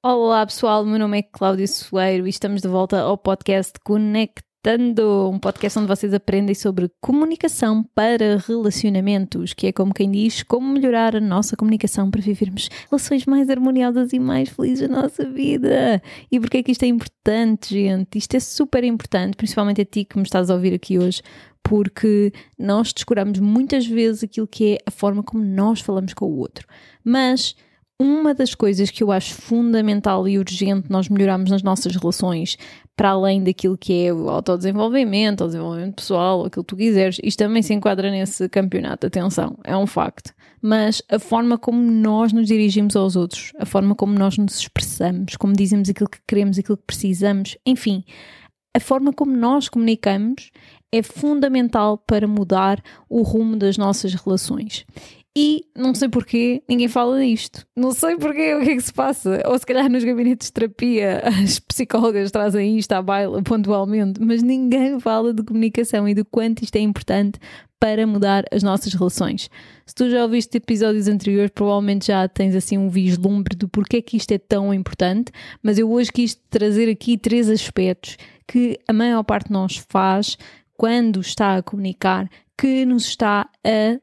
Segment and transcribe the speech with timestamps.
[0.00, 5.40] Olá pessoal, meu nome é Cláudia Soeiro e estamos de volta ao podcast Conectando, um
[5.40, 11.16] podcast onde vocês aprendem sobre comunicação para relacionamentos, que é como quem diz, como melhorar
[11.16, 16.00] a nossa comunicação para vivermos relações mais harmoniosas e mais felizes na nossa vida.
[16.30, 18.18] E porquê é que isto é importante, gente?
[18.18, 21.22] Isto é super importante, principalmente a ti que me estás a ouvir aqui hoje,
[21.60, 26.38] porque nós descuramos muitas vezes aquilo que é a forma como nós falamos com o
[26.38, 26.68] outro.
[27.02, 27.56] Mas
[28.00, 32.56] uma das coisas que eu acho fundamental e urgente nós melhorarmos nas nossas relações,
[32.96, 37.38] para além daquilo que é o autodesenvolvimento, o desenvolvimento pessoal, aquilo que tu quiseres, isto
[37.38, 40.32] também se enquadra nesse campeonato, atenção, é um facto.
[40.62, 45.36] Mas a forma como nós nos dirigimos aos outros, a forma como nós nos expressamos,
[45.36, 48.04] como dizemos aquilo que queremos, aquilo que precisamos, enfim,
[48.74, 50.50] a forma como nós comunicamos
[50.92, 54.86] é fundamental para mudar o rumo das nossas relações.
[55.40, 57.64] E não sei porquê, ninguém fala disto.
[57.76, 59.40] Não sei porquê, o que é que se passa.
[59.46, 64.42] Ou se calhar nos gabinetes de terapia as psicólogas trazem isto à baila pontualmente, mas
[64.42, 67.38] ninguém fala de comunicação e do quanto isto é importante
[67.78, 69.48] para mudar as nossas relações.
[69.86, 74.16] Se tu já ouviste episódios anteriores, provavelmente já tens assim um vislumbre do porquê que
[74.16, 75.30] isto é tão importante,
[75.62, 80.36] mas eu hoje quis trazer aqui três aspectos que a maior parte de nós faz
[80.76, 82.28] quando está a comunicar
[82.60, 84.00] que nos está a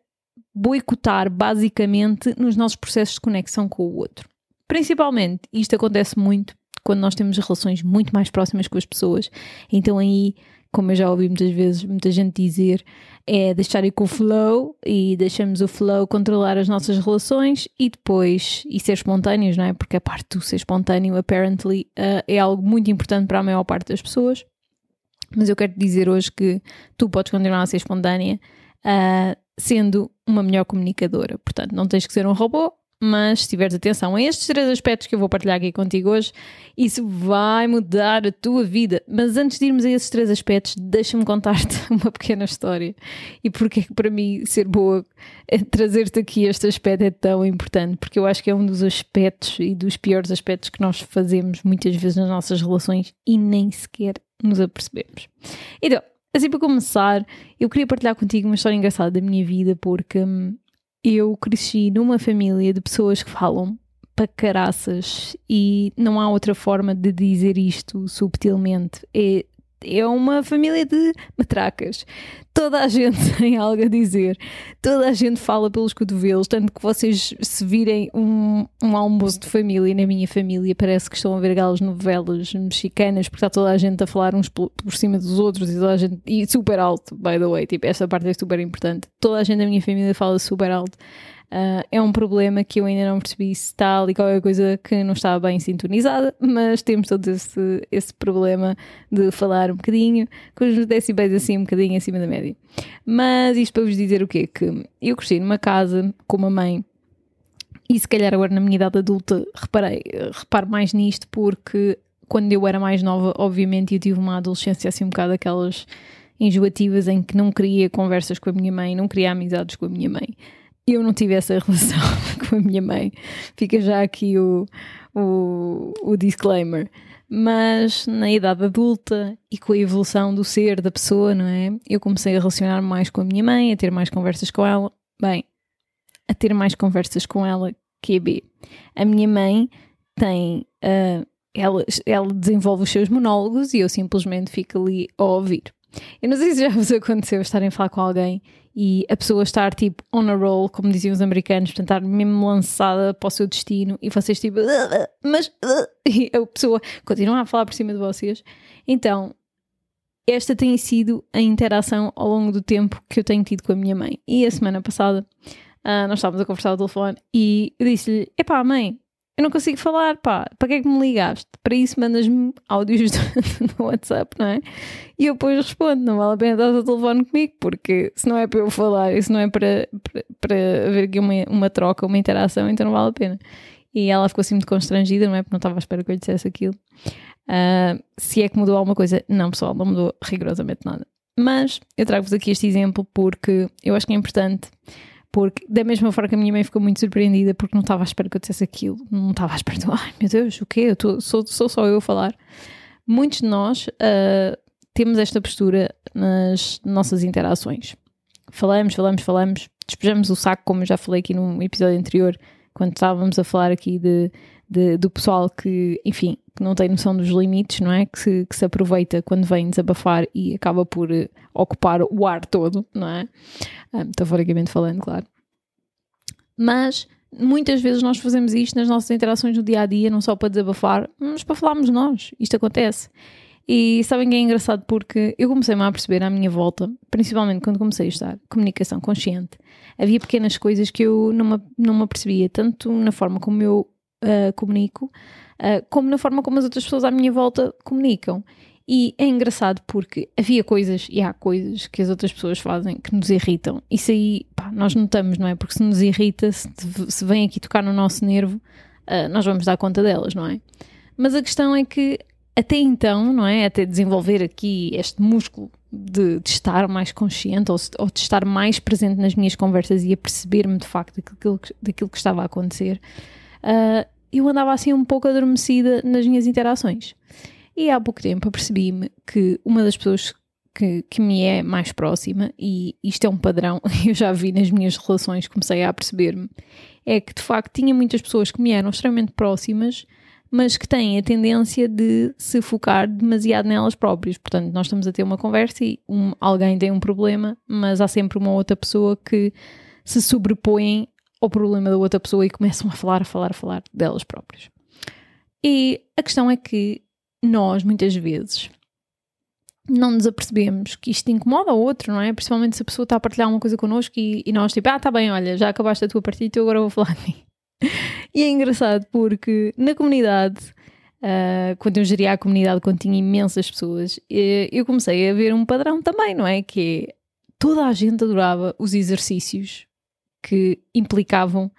[0.56, 4.30] boicotar basicamente nos nossos processos de conexão com o outro.
[4.68, 9.30] Principalmente, isto acontece muito quando nós temos relações muito mais próximas com as pessoas,
[9.72, 10.36] então aí,
[10.72, 12.84] como eu já ouvi muitas vezes muita gente dizer,
[13.28, 17.90] é deixar ir com o flow e deixamos o flow controlar as nossas relações e
[17.90, 19.74] depois e ser espontâneos, não é?
[19.74, 23.64] Porque a parte do ser espontâneo, apparently, uh, é algo muito importante para a maior
[23.64, 24.46] parte das pessoas.
[25.36, 26.62] Mas eu quero te dizer hoje que
[26.98, 28.40] tu podes continuar a ser espontânea,
[28.86, 31.38] uh, sendo uma melhor comunicadora.
[31.40, 35.08] Portanto, não tens que ser um robô, mas se tiveres atenção a estes três aspectos
[35.08, 36.32] que eu vou partilhar aqui contigo hoje,
[36.78, 39.04] isso vai mudar a tua vida.
[39.08, 42.96] Mas antes de irmos a esses três aspectos, deixa-me contar-te uma pequena história
[43.44, 45.06] e porque é que para mim ser boa,
[45.48, 48.82] é trazer-te aqui este aspecto é tão importante, porque eu acho que é um dos
[48.82, 53.72] aspectos e dos piores aspectos que nós fazemos muitas vezes nas nossas relações e nem
[53.72, 55.28] sequer nos apercebemos.
[55.82, 56.02] Então,
[56.36, 57.26] Assim, para começar,
[57.58, 60.58] eu queria partilhar contigo uma história engraçada da minha vida, porque hum,
[61.02, 63.80] eu cresci numa família de pessoas que falam
[64.14, 69.08] para caraças e não há outra forma de dizer isto subtilmente.
[69.14, 69.46] É
[69.86, 72.06] é uma família de matracas.
[72.54, 74.38] Toda a gente tem algo a dizer,
[74.82, 79.48] toda a gente fala pelos cotovelos, tanto que vocês se virem um, um almoço de
[79.48, 83.72] família, na minha família, parece que estão a ver aquelas novelas mexicanas, porque está toda
[83.72, 86.48] a gente a falar uns por, por cima dos outros e toda a gente, e
[86.48, 89.08] super alto, by the way, tipo, esta parte é super importante.
[89.20, 90.98] Toda a gente da minha família fala super alto.
[91.56, 95.06] Uh, é um problema que eu ainda não percebi se está ali qualquer coisa que
[95.06, 98.76] não está bem sintonizada, mas temos todo esse, esse problema
[99.10, 102.54] de falar um bocadinho, com os decibéis assim um bocadinho acima da média.
[103.06, 104.48] Mas isto para vos dizer o quê?
[104.48, 106.84] Que eu cresci numa casa com uma mãe
[107.90, 110.02] e se calhar agora na minha idade adulta reparei,
[110.34, 115.06] reparo mais nisto porque quando eu era mais nova, obviamente eu tive uma adolescência assim
[115.06, 115.88] um bocado aquelas
[116.38, 119.90] enjoativas em que não queria conversas com a minha mãe, não queria amizades com a
[119.90, 120.36] minha mãe
[120.88, 121.98] eu não tive essa relação
[122.48, 123.12] com a minha mãe.
[123.58, 124.66] Fica já aqui o,
[125.14, 126.90] o, o disclaimer.
[127.28, 131.72] Mas na idade adulta e com a evolução do ser da pessoa, não é?
[131.90, 134.92] Eu comecei a relacionar mais com a minha mãe, a ter mais conversas com ela.
[135.20, 135.44] Bem,
[136.28, 138.44] a ter mais conversas com ela que B.
[138.96, 139.68] A minha mãe
[140.16, 140.68] tem.
[140.84, 145.64] Uh, ela, ela desenvolve os seus monólogos e eu simplesmente fico ali a ouvir.
[146.22, 148.42] Eu não sei se já vos aconteceu estarem a falar com alguém
[148.76, 152.46] e a pessoa estar tipo on a roll, como diziam os americanos, portanto estar mesmo
[152.46, 154.58] lançada para o seu destino e vocês tipo,
[155.24, 155.52] mas
[156.06, 158.44] e a pessoa continua a falar por cima de vocês.
[158.86, 159.34] Então,
[160.28, 163.76] esta tem sido a interação ao longo do tempo que eu tenho tido com a
[163.76, 164.20] minha mãe.
[164.28, 165.26] E a semana passada
[165.86, 169.00] uh, nós estávamos a conversar ao telefone e eu disse-lhe: Epá, mãe,
[169.38, 171.48] eu não consigo falar, pá, para que é que me ligaste?
[171.62, 173.12] Para isso mandas-me áudios
[173.78, 174.62] no WhatsApp, não é?
[175.20, 178.38] E eu depois respondo, não vale a pena dar o telefone comigo, porque se não
[178.38, 180.56] é para eu falar, isso não é para, para, para
[180.88, 183.40] haver aqui uma, uma troca, uma interação, então não vale a pena.
[183.94, 185.44] E ela ficou assim muito constrangida, não é?
[185.44, 186.76] Porque não estava à espera que eu lhe dissesse aquilo.
[187.48, 191.06] Uh, se é que mudou alguma coisa, não, pessoal, não mudou rigorosamente nada.
[191.38, 194.70] Mas eu trago-vos aqui este exemplo porque eu acho que é importante
[195.36, 198.06] porque, da mesma forma que a minha mãe ficou muito surpreendida porque não estava à
[198.06, 200.80] espera que eu dissesse aquilo, não estava à espera de, ai meu Deus, o quê?
[200.80, 202.34] Eu tô, sou, sou só eu a falar.
[203.06, 204.58] Muitos de nós uh,
[204.94, 207.98] temos esta postura nas nossas interações.
[208.50, 212.38] Falamos, falamos, falamos, despejamos o saco, como eu já falei aqui num episódio anterior,
[212.74, 214.32] quando estávamos a falar aqui de,
[214.70, 218.06] de, do pessoal que, enfim, que não tem noção dos limites, não é?
[218.06, 222.46] Que se, que se aproveita quando vem desabafar e acaba por uh, ocupar o ar
[222.46, 223.28] todo, não é?
[223.92, 225.26] Uh, metaforicamente falando, claro.
[226.58, 227.08] Mas
[227.38, 230.50] muitas vezes nós fazemos isto nas nossas interações no dia a dia, não só para
[230.50, 232.32] desabafar, mas para falarmos nós.
[232.40, 233.10] Isto acontece.
[233.68, 237.80] E sabem que é engraçado porque eu comecei-me a perceber à minha volta, principalmente quando
[237.80, 239.58] comecei a estudar comunicação consciente,
[239.98, 243.90] havia pequenas coisas que eu não me, não me apercebia, tanto na forma como eu
[244.26, 245.06] uh, comunico,
[245.60, 248.44] uh, como na forma como as outras pessoas à minha volta comunicam.
[248.88, 253.16] E é engraçado porque havia coisas e há coisas que as outras pessoas fazem que
[253.16, 253.82] nos irritam.
[253.90, 255.56] Isso aí pá, nós notamos, não é?
[255.56, 256.70] Porque se nos irrita, se,
[257.10, 258.62] se vem aqui tocar no nosso nervo,
[259.08, 260.60] uh, nós vamos dar conta delas, não é?
[261.18, 262.20] Mas a questão é que
[262.56, 263.66] até então, não é?
[263.66, 268.80] Até desenvolver aqui este músculo de, de estar mais consciente ou, ou, de estar mais
[268.80, 273.02] presente nas minhas conversas e a perceber-me de facto daquilo, daquilo que estava a acontecer,
[273.64, 277.16] uh, eu andava assim um pouco adormecida nas minhas interações.
[277.76, 280.34] E há pouco tempo apercebi-me que uma das pessoas
[280.74, 284.70] que, que, me é mais próxima, e isto é um padrão, eu já vi nas
[284.70, 286.50] minhas relações, comecei a perceber-me,
[287.06, 290.06] é que de facto tinha muitas pessoas que me eram extremamente próximas,
[290.52, 294.38] mas que têm a tendência de se focar demasiado nelas próprias.
[294.38, 298.08] Portanto, nós estamos a ter uma conversa e um, alguém tem um problema, mas há
[298.08, 299.52] sempre uma outra pessoa que
[300.06, 301.08] se sobrepõe
[301.42, 304.70] ao problema da outra pessoa e começam a falar, a falar, a falar delas próprias.
[305.64, 307.02] E a questão é que
[307.44, 308.70] nós, muitas vezes,
[309.90, 312.34] não nos apercebemos que isto incomoda o outro, não é?
[312.34, 315.00] Principalmente se a pessoa está a partilhar uma coisa connosco e, e nós, tipo, ah,
[315.00, 317.36] tá bem, olha, já acabaste a tua partida, então agora vou falar de mim.
[318.34, 320.60] e é engraçado porque na comunidade,
[321.22, 325.66] uh, quando eu geria a comunidade, quando tinha imensas pessoas, eu comecei a ver um
[325.66, 326.62] padrão também, não é?
[326.62, 327.16] Que é,
[327.60, 329.86] toda a gente adorava os exercícios
[330.46, 331.72] que implicavam,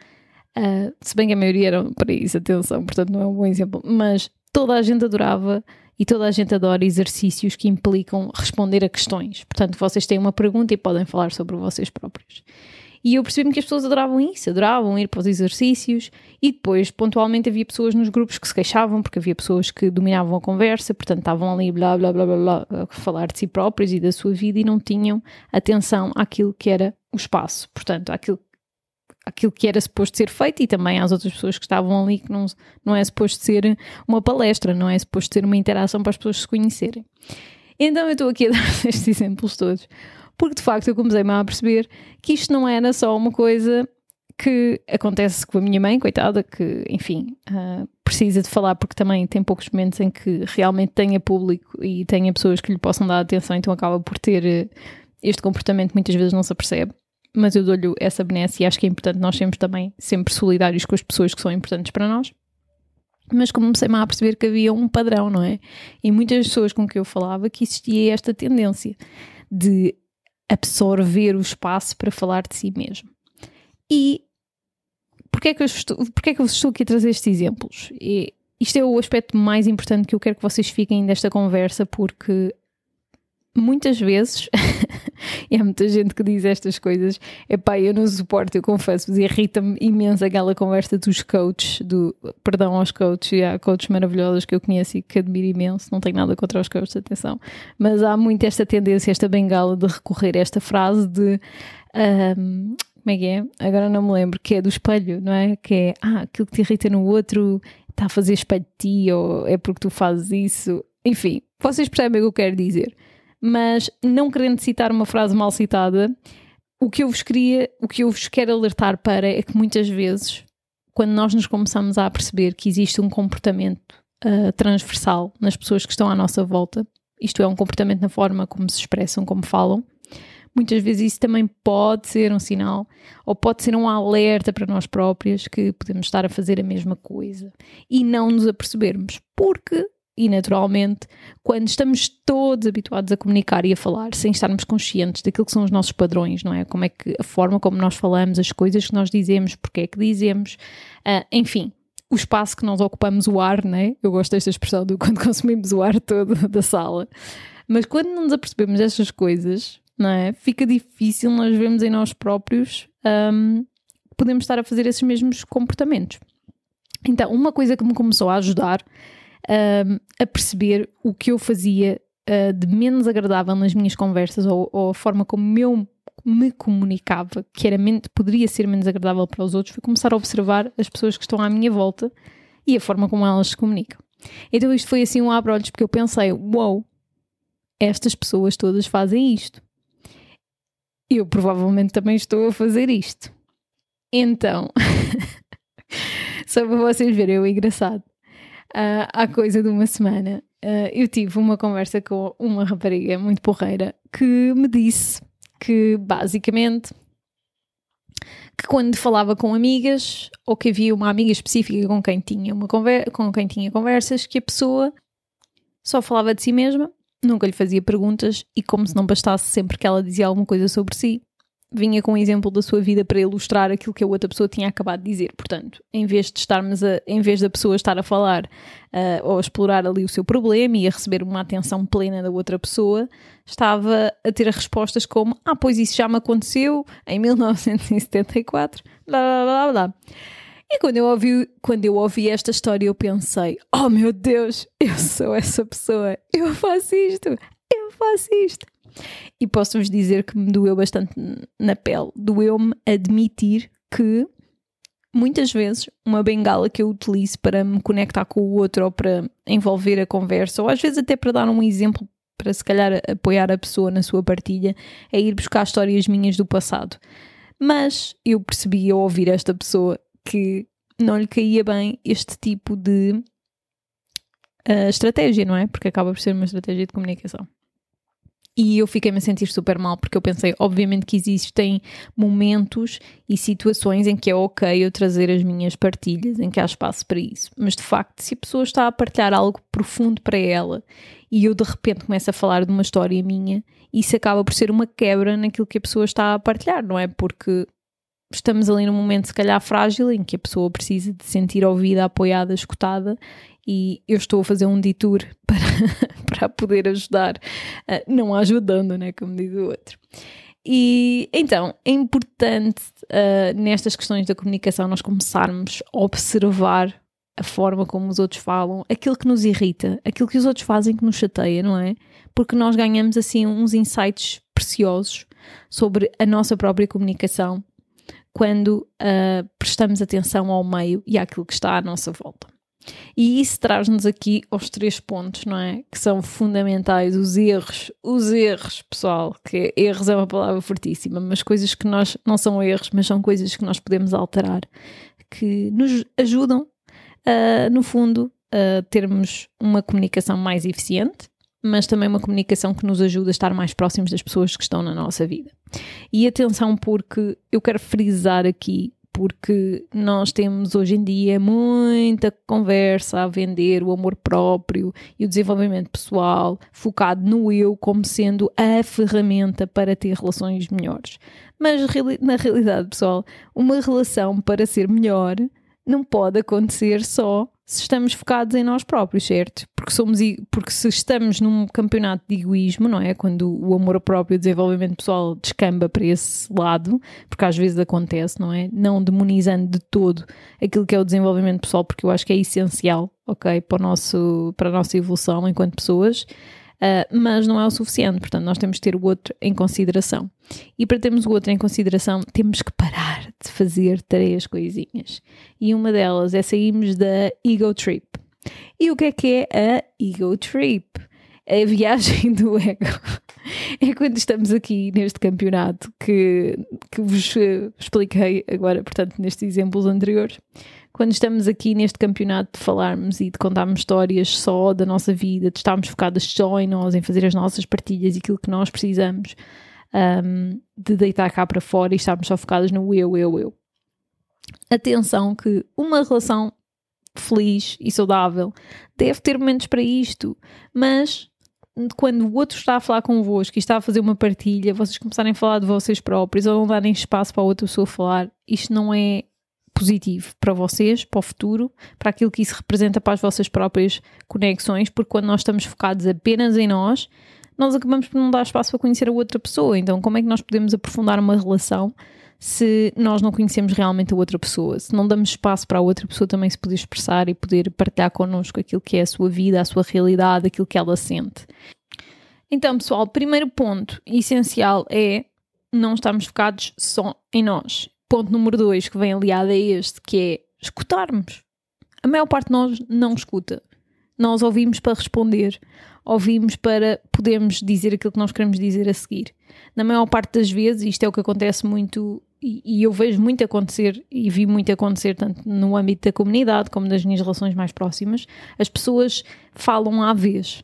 [0.58, 3.46] uh, se bem que a maioria eram para isso, atenção, portanto não é um bom
[3.46, 5.64] exemplo, mas toda a gente adorava
[5.98, 9.44] e toda a gente adora exercícios que implicam responder a questões.
[9.44, 12.42] Portanto, vocês têm uma pergunta e podem falar sobre vocês próprios.
[13.02, 16.10] E eu percebi-me que as pessoas adoravam isso, adoravam ir para os exercícios
[16.42, 20.34] e depois, pontualmente, havia pessoas nos grupos que se queixavam porque havia pessoas que dominavam
[20.36, 23.92] a conversa, portanto, estavam ali blá blá blá blá, blá a falar de si próprios
[23.92, 25.22] e da sua vida e não tinham
[25.52, 28.40] atenção àquilo que era o espaço, portanto, àquilo
[29.26, 32.31] aquilo que era suposto ser feito e também às outras pessoas que estavam ali que
[32.31, 32.46] não,
[32.84, 33.76] não é suposto ser
[34.06, 37.05] uma palestra, não é suposto ser uma interação para as pessoas se conhecerem.
[37.78, 39.88] Então eu estou aqui a dar estes exemplos todos,
[40.38, 41.88] porque de facto eu comecei-me a perceber
[42.23, 43.87] que isto não era só uma coisa
[44.38, 49.26] que acontece com a minha mãe, coitada, que, enfim, uh, precisa de falar porque também
[49.26, 53.20] tem poucos momentos em que realmente tenha público e tenha pessoas que lhe possam dar
[53.20, 54.70] atenção, então acaba por ter uh,
[55.23, 56.93] este comportamento muitas vezes não se apercebe
[57.36, 60.84] mas eu dou-lhe essa benesse e acho que é importante nós sermos também sempre solidários
[60.84, 62.32] com as pessoas que são importantes para nós.
[63.32, 65.58] Mas comecei-me a perceber que havia um padrão, não é?
[66.02, 68.96] E muitas pessoas com que eu falava que existia esta tendência
[69.50, 69.94] de
[70.48, 73.10] absorver o espaço para falar de si mesmo.
[73.90, 74.22] E
[75.30, 77.90] porquê é que eu estou, porquê é que eu estou aqui a trazer estes exemplos?
[78.00, 81.84] E isto é o aspecto mais importante que eu quero que vocês fiquem desta conversa,
[81.84, 82.54] porque
[83.56, 84.48] muitas vezes,
[85.50, 89.18] e há muita gente que diz estas coisas, é pá, eu não suporto, eu confesso-vos,
[89.18, 94.54] irrita-me imenso aquela conversa dos coaches, do, perdão aos coaches, e há coaches maravilhosos que
[94.54, 97.40] eu conheço e que admiro imenso, não tenho nada contra os coaches, atenção,
[97.78, 101.40] mas há muito esta tendência, esta bengala de recorrer a esta frase de.
[102.38, 103.44] Um, como é que é?
[103.61, 105.54] Agora não me lembro, que é do espelho, não é?
[105.54, 109.12] Que é, ah, aquilo que te irrita no outro está a fazer espelho de ti,
[109.12, 110.85] ou é porque tu fazes isso.
[111.04, 112.96] Enfim, vocês percebem o que eu quero dizer
[113.40, 116.14] mas não querendo citar uma frase mal citada,
[116.81, 119.88] o que eu vos queria, o que eu vos quero alertar para é que muitas
[119.88, 120.45] vezes,
[120.93, 125.93] quando nós nos começamos a perceber que existe um comportamento uh, transversal nas pessoas que
[125.93, 126.87] estão à nossa volta,
[127.21, 129.83] isto é, um comportamento na forma como se expressam, como falam,
[130.55, 132.87] muitas vezes isso também pode ser um sinal
[133.25, 136.97] ou pode ser um alerta para nós próprios que podemos estar a fazer a mesma
[136.97, 137.52] coisa
[137.90, 141.06] e não nos apercebermos, porque e naturalmente,
[141.42, 145.62] quando estamos todos habituados a comunicar e a falar sem estarmos conscientes daquilo que são
[145.62, 146.64] os nossos padrões, não é?
[146.64, 149.87] Como é que a forma como nós falamos, as coisas que nós dizemos, porque é
[149.87, 150.56] que dizemos,
[151.06, 151.70] uh, enfim,
[152.11, 153.94] o espaço que nós ocupamos, o ar, né?
[154.02, 157.06] Eu gosto desta expressão do quando consumimos o ar todo da sala.
[157.68, 160.32] Mas quando não nos apercebemos destas coisas, não é?
[160.32, 163.66] Fica difícil nós vermos em nós próprios um,
[164.16, 166.18] podemos estar a fazer esses mesmos comportamentos.
[167.06, 168.82] Então, uma coisa que me começou a ajudar
[169.49, 174.69] uh, a perceber o que eu fazia uh, de menos agradável nas minhas conversas ou,
[174.73, 175.87] ou, a forma como eu
[176.25, 177.78] me comunicava, que era
[178.14, 181.40] poderia ser menos agradável para os outros, foi começar a observar as pessoas que estão
[181.40, 182.11] à minha volta
[182.66, 184.00] e a forma como elas se comunicam.
[184.52, 186.87] Então isto foi assim um abre-olhos, porque eu pensei, uau, wow,
[187.81, 189.62] estas pessoas todas fazem isto.
[191.09, 193.33] Eu provavelmente também estou a fazer isto.
[194.12, 194.71] Então,
[196.47, 198.02] só para vocês verem, é engraçado.
[198.76, 203.40] Uh, há coisa de uma semana, uh, eu tive uma conversa com uma rapariga muito
[203.40, 205.23] porreira que me disse
[205.59, 206.92] que basicamente
[208.54, 212.68] que quando falava com amigas ou que havia uma amiga específica com quem tinha uma
[212.68, 214.92] com quem tinha conversas que a pessoa
[215.83, 216.92] só falava de si mesma,
[217.25, 220.68] nunca lhe fazia perguntas e como se não bastasse sempre que ela dizia alguma coisa
[220.68, 221.23] sobre si,
[221.73, 224.68] vinha com um exemplo da sua vida para ilustrar aquilo que a outra pessoa tinha
[224.68, 225.32] acabado de dizer.
[225.37, 229.38] Portanto, em vez de estarmos a, em vez da pessoa estar a falar uh, ou
[229.38, 233.08] a explorar ali o seu problema e a receber uma atenção plena da outra pessoa,
[233.44, 239.44] estava a ter respostas como: Ah, pois isso já me aconteceu em 1974, blá blá
[239.44, 239.94] blá blá.
[240.70, 244.96] E quando eu, ouvi, quando eu ouvi esta história, eu pensei: Oh meu Deus, eu
[244.96, 248.66] sou essa pessoa, eu faço isto, eu faço isto.
[249.40, 251.12] E posso-vos dizer que me doeu bastante
[251.60, 252.10] na pele.
[252.14, 254.26] Doeu-me admitir que
[255.14, 259.28] muitas vezes uma bengala que eu utilizo para me conectar com o outro ou para
[259.46, 263.50] envolver a conversa, ou às vezes até para dar um exemplo para se calhar apoiar
[263.50, 264.76] a pessoa na sua partilha,
[265.10, 266.98] é ir buscar histórias minhas do passado.
[267.60, 270.66] Mas eu percebi ao ouvir esta pessoa que
[271.00, 273.22] não lhe caía bem este tipo de
[274.68, 275.66] uh, estratégia, não é?
[275.66, 277.48] Porque acaba por ser uma estratégia de comunicação.
[278.56, 281.82] E eu fiquei-me a sentir super mal porque eu pensei, obviamente, que existem
[282.16, 282.98] momentos
[283.28, 287.04] e situações em que é ok eu trazer as minhas partilhas, em que há espaço
[287.04, 287.50] para isso.
[287.56, 290.82] Mas de facto, se a pessoa está a partilhar algo profundo para ela
[291.30, 294.70] e eu de repente começo a falar de uma história minha, isso acaba por ser
[294.70, 297.06] uma quebra naquilo que a pessoa está a partilhar, não é?
[297.06, 297.66] Porque
[298.33, 302.04] estamos ali num momento, se calhar, frágil em que a pessoa precisa de sentir ouvida,
[302.04, 303.16] apoiada, escutada
[303.66, 305.59] e eu estou a fazer um detour para,
[306.26, 309.99] para poder ajudar, uh, não ajudando, né, como diz o outro.
[310.64, 317.00] E então é importante uh, nestas questões da comunicação nós começarmos a observar
[317.38, 320.97] a forma como os outros falam, aquilo que nos irrita, aquilo que os outros fazem
[320.97, 321.95] que nos chateia, não é?
[322.35, 325.26] Porque nós ganhamos assim uns insights preciosos
[325.68, 327.62] sobre a nossa própria comunicação
[328.37, 332.47] quando uh, prestamos atenção ao meio e àquilo que está à nossa volta.
[333.16, 335.83] E isso traz-nos aqui aos três pontos, não é?
[335.90, 341.43] Que são fundamentais, os erros, os erros, pessoal, que erros é uma palavra fortíssima, mas
[341.43, 344.61] coisas que nós não são erros, mas são coisas que nós podemos alterar,
[345.31, 351.31] que nos ajudam, uh, no fundo, a termos uma comunicação mais eficiente,
[351.66, 354.82] mas também uma comunicação que nos ajuda a estar mais próximos das pessoas que estão
[354.82, 355.50] na nossa vida.
[356.12, 363.23] E atenção, porque eu quero frisar aqui porque nós temos hoje em dia muita conversa
[363.23, 368.82] a vender o amor próprio e o desenvolvimento pessoal focado no eu como sendo a
[368.82, 371.18] ferramenta para ter relações melhores.
[371.58, 371.80] Mas
[372.20, 375.37] na realidade, pessoal, uma relação para ser melhor
[375.87, 379.66] não pode acontecer só se estamos focados em nós próprios, certo?
[379.75, 380.20] Porque somos
[380.52, 383.12] porque se estamos num campeonato de egoísmo, não é?
[383.12, 387.76] Quando o amor próprio e o desenvolvimento pessoal descamba para esse lado, porque às vezes
[387.76, 388.68] acontece, não é?
[388.73, 390.25] Não demonizando de todo
[390.62, 393.82] aquilo que é o desenvolvimento pessoal, porque eu acho que é essencial, ok, para, o
[393.82, 396.25] nosso, para a nossa evolução enquanto pessoas.
[396.76, 400.30] Uh, mas não é o suficiente, portanto, nós temos que ter o outro em consideração.
[400.78, 405.23] E para termos o outro em consideração, temos que parar de fazer três coisinhas.
[405.61, 408.06] E uma delas é sairmos da ego trip.
[408.78, 410.87] E o que é que é a ego trip?
[411.49, 412.85] A viagem do ego.
[413.80, 416.59] É quando estamos aqui neste campeonato que,
[416.90, 417.37] que vos
[417.78, 420.40] expliquei agora, portanto, nestes exemplos anteriores
[420.96, 425.50] quando estamos aqui neste campeonato de falarmos e de contarmos histórias só da nossa vida,
[425.50, 428.70] de estarmos focadas só em nós, em fazer as nossas partilhas e aquilo que nós
[428.70, 429.36] precisamos,
[429.92, 433.54] um, de deitar cá para fora e estarmos só focadas no eu, eu, eu.
[434.70, 436.50] Atenção que uma relação
[437.14, 438.50] feliz e saudável
[438.96, 440.34] deve ter momentos para isto,
[440.72, 441.28] mas
[441.94, 445.32] quando o outro está a falar convosco e está a fazer uma partilha, vocês começarem
[445.32, 448.72] a falar de vocês próprios ou não darem espaço para a outra pessoa falar, isto
[448.72, 449.24] não é
[449.76, 454.00] positivo para vocês, para o futuro, para aquilo que isso representa para as vossas próprias
[454.26, 457.11] conexões, porque quando nós estamos focados apenas em nós,
[457.59, 459.78] nós acabamos por não dar espaço para conhecer a outra pessoa.
[459.78, 461.95] Então, como é que nós podemos aprofundar uma relação
[462.38, 464.78] se nós não conhecemos realmente a outra pessoa?
[464.78, 468.11] Se não damos espaço para a outra pessoa também se poder expressar e poder partilhar
[468.11, 471.47] connosco aquilo que é a sua vida, a sua realidade, aquilo que ela sente.
[472.50, 475.26] Então, pessoal, primeiro ponto essencial é
[475.71, 480.16] não estarmos focados só em nós ponto número dois que vem aliado a este, que
[480.16, 481.42] é escutarmos.
[482.02, 483.62] A maior parte de nós não escuta.
[484.18, 485.58] Nós ouvimos para responder,
[486.04, 489.34] ouvimos para podermos dizer aquilo que nós queremos dizer a seguir.
[489.75, 493.42] Na maior parte das vezes, isto é o que acontece muito e, eu vejo muito
[493.42, 497.72] acontecer e vi muito acontecer tanto no âmbito da comunidade como das minhas relações mais
[497.72, 498.26] próximas,
[498.58, 500.62] as pessoas falam à vez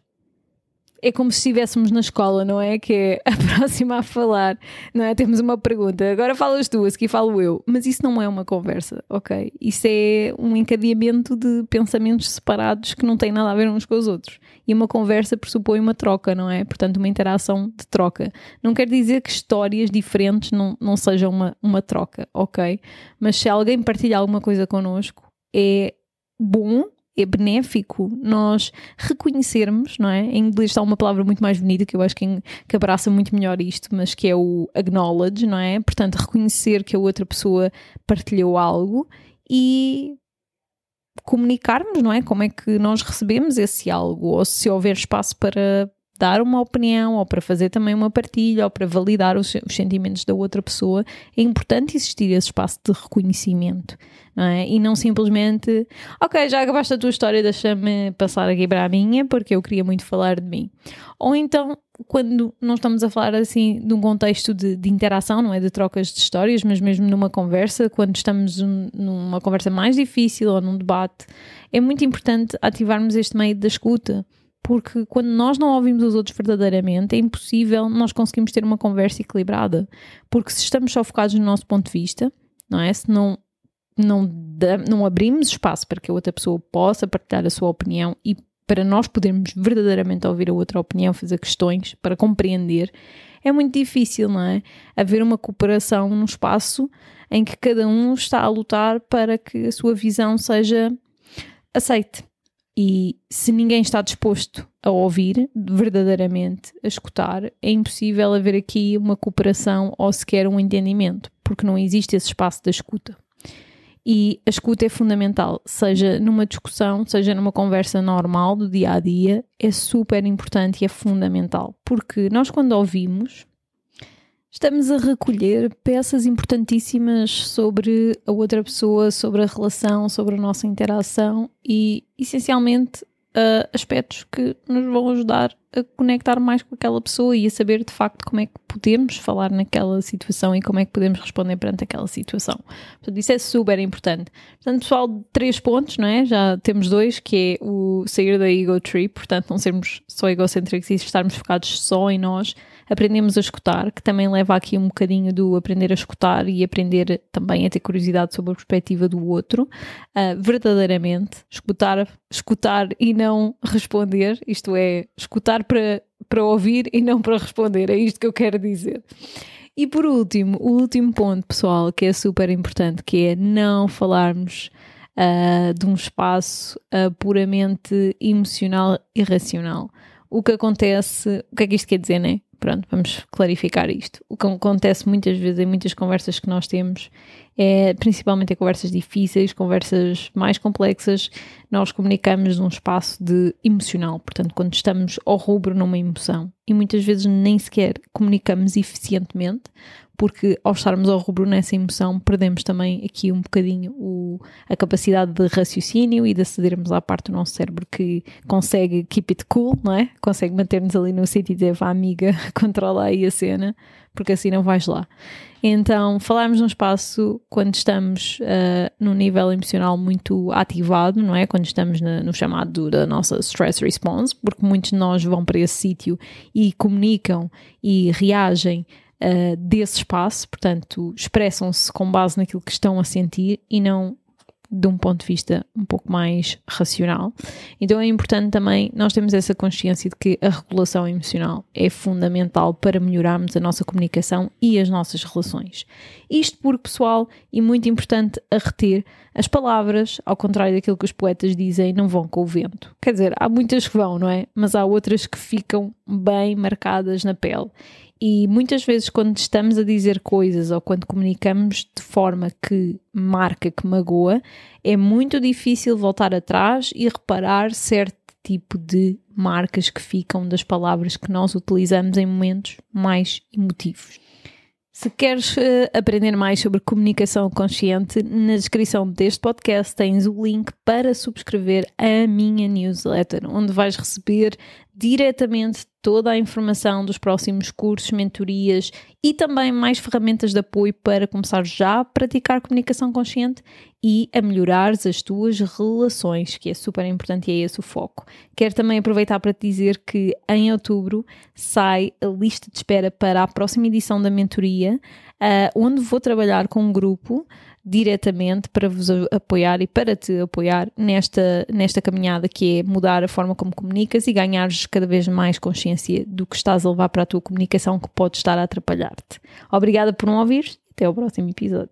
[1.03, 2.79] é como se estivéssemos na escola, não é?
[2.79, 4.57] Que é a próxima a falar,
[4.95, 5.15] não é?
[5.15, 7.63] Temos uma pergunta, agora falas tu, a seguir falo eu.
[7.67, 9.53] Mas isso não é uma conversa, ok?
[9.61, 13.97] Isso é um encadeamento de pensamentos separados que não têm nada a ver uns com
[13.97, 14.39] os outros.
[14.67, 16.65] E uma conversa pressupõe uma troca, não é?
[16.65, 18.33] Portanto, uma interação de troca.
[18.63, 22.79] Não quer dizer que histórias diferentes não, não sejam uma, uma troca, ok?
[23.19, 25.95] Mas se alguém partilha alguma coisa connosco, é
[26.41, 26.85] bom
[27.17, 30.21] é benéfico nós reconhecermos, não é?
[30.21, 32.27] Em inglês está uma palavra muito mais bonita que eu acho que,
[32.67, 35.79] que abraça muito melhor isto, mas que é o acknowledge, não é?
[35.81, 37.71] Portanto, reconhecer que a outra pessoa
[38.07, 39.07] partilhou algo
[39.49, 40.15] e
[41.23, 42.23] comunicarmos, não é?
[42.23, 45.91] Como é que nós recebemos esse algo, ou se houver espaço para
[46.23, 50.25] dar uma opinião ou para fazer também uma partilha ou para validar os, os, sentimentos
[50.25, 51.05] da outra pessoa,
[51.37, 53.99] é importante existir esse espaço de reconhecimento,
[54.37, 54.69] não é?
[54.69, 55.85] E não simplesmente,
[56.23, 59.83] ok, já acabaste a tua história, deixa-me passar aqui para a minha porque eu queria
[59.83, 60.71] muito falar de mim.
[61.19, 61.77] Ou então,
[62.07, 65.59] quando não estamos a falar assim de um contexto de, de interação, não é?
[65.59, 70.53] De trocas de histórias, mas mesmo numa conversa, quando estamos um, numa conversa mais difícil
[70.53, 71.27] ou num debate,
[71.73, 74.25] é muito importante ativarmos este meio da escuta
[74.63, 79.21] porque quando nós não ouvimos os outros verdadeiramente, é impossível nós conseguirmos ter uma conversa
[79.21, 79.89] equilibrada.
[80.31, 82.33] Porque se estamos só focados no nosso ponto de vista,
[82.71, 82.93] não é?
[82.93, 83.37] Se não,
[83.99, 84.31] não,
[84.89, 88.85] não abrimos espaço para que a outra pessoa possa partilhar a sua opinião e para
[88.85, 92.93] nós podermos verdadeiramente ouvir a outra opinião, fazer questões, para compreender,
[93.45, 94.63] é muito difícil, não é?
[94.97, 96.89] Haver uma cooperação num espaço
[97.31, 100.93] em que cada um está a lutar para que a sua visão seja
[101.75, 102.25] aceite.
[102.77, 109.17] E se ninguém está disposto a ouvir verdadeiramente, a escutar, é impossível haver aqui uma
[109.17, 113.17] cooperação ou sequer um entendimento, porque não existe esse espaço da escuta.
[114.05, 119.01] E a escuta é fundamental, seja numa discussão, seja numa conversa normal do dia a
[119.01, 123.47] dia, é super importante e é fundamental, porque nós, quando ouvimos,
[124.53, 130.67] Estamos a recolher peças importantíssimas sobre a outra pessoa, sobre a relação, sobre a nossa
[130.67, 137.35] interação e, essencialmente, uh, aspectos que nos vão ajudar a conectar mais com aquela pessoa
[137.35, 140.85] e a saber de facto como é que podemos falar naquela situação e como é
[140.85, 142.61] que podemos responder perante aquela situação.
[142.99, 144.31] Portanto, isso é super importante.
[144.63, 146.27] Portanto, pessoal, três pontos, não é?
[146.27, 150.91] Já temos dois, que é o sair da ego trip, portanto, não sermos só egocêntricos
[150.91, 152.55] e estarmos focados só em nós
[152.89, 157.23] aprendemos a escutar, que também leva aqui um bocadinho do aprender a escutar e aprender
[157.31, 163.55] também a ter curiosidade sobre a perspectiva do outro, uh, verdadeiramente, escutar, escutar e não
[163.65, 168.33] responder, isto é, escutar para, para ouvir e não para responder, é isto que eu
[168.33, 169.03] quero dizer.
[169.77, 174.71] E por último, o último ponto, pessoal, que é super importante, que é não falarmos
[175.17, 179.91] uh, de um espaço uh, puramente emocional e racional.
[180.29, 182.41] O que acontece, o que é que isto quer dizer, né?
[182.63, 184.25] Pronto, vamos clarificar isto.
[184.29, 187.11] O que acontece muitas vezes em muitas conversas que nós temos
[187.59, 191.29] é principalmente em conversas difíceis, conversas mais complexas,
[191.69, 197.05] nós comunicamos num espaço de emocional, portanto, quando estamos ao rubro numa emoção e muitas
[197.05, 199.65] vezes nem sequer comunicamos eficientemente,
[200.17, 205.33] porque ao estarmos ao rubro nessa emoção, perdemos também aqui um bocadinho o, a capacidade
[205.33, 209.77] de raciocínio e de acedermos à parte do nosso cérebro que consegue keep it cool,
[209.83, 210.11] não é?
[210.21, 213.75] Consegue manter-nos ali no sítio e dizer, vá amiga, controla aí a cena,
[214.15, 215.07] porque assim não vais lá.
[215.65, 221.47] Então, falarmos num espaço quando estamos uh, num nível emocional muito ativado, não é?
[221.47, 225.61] Quando estamos na, no chamado da nossa stress response, porque muitos de nós vão para
[225.61, 226.19] esse sítio
[226.53, 227.49] e comunicam
[227.81, 228.85] e reagem
[229.23, 234.17] uh, desse espaço, portanto, expressam-se com base naquilo que estão a sentir e não
[234.73, 237.31] de um ponto de vista um pouco mais racional.
[237.79, 242.73] Então é importante também nós termos essa consciência de que a regulação emocional é fundamental
[242.73, 245.85] para melhorarmos a nossa comunicação e as nossas relações.
[246.31, 251.13] Isto porque, pessoal, e muito importante a reter, as palavras, ao contrário daquilo que os
[251.13, 252.95] poetas dizem, não vão com o vento.
[253.01, 254.47] Quer dizer, há muitas que vão, não é?
[254.55, 257.71] Mas há outras que ficam bem marcadas na pele.
[258.21, 263.71] E muitas vezes, quando estamos a dizer coisas ou quando comunicamos de forma que marca,
[263.71, 264.41] que magoa,
[264.85, 271.17] é muito difícil voltar atrás e reparar certo tipo de marcas que ficam das palavras
[271.17, 274.21] que nós utilizamos em momentos mais emotivos.
[275.03, 280.71] Se queres uh, aprender mais sobre comunicação consciente, na descrição deste podcast tens o link
[280.85, 284.57] para subscrever a minha newsletter, onde vais receber
[284.95, 288.91] diretamente toda a informação dos próximos cursos, mentorias
[289.23, 293.63] e também mais ferramentas de apoio para começar já a praticar comunicação consciente
[294.05, 298.27] e a melhorar as tuas relações, que é super importante e é esse o foco.
[298.57, 301.25] Quero também aproveitar para te dizer que em outubro
[301.55, 305.01] sai a lista de espera para a próxima edição da mentoria,
[305.41, 307.47] uh, onde vou trabalhar com um grupo
[307.85, 313.29] diretamente para vos apoiar e para te apoiar nesta, nesta caminhada que é mudar a
[313.29, 317.23] forma como comunicas e ganhares cada vez mais consciência do que estás a levar para
[317.23, 319.41] a tua comunicação que pode estar a atrapalhar-te.
[319.71, 320.79] Obrigada por não ouvir.
[320.93, 321.91] Até ao próximo episódio.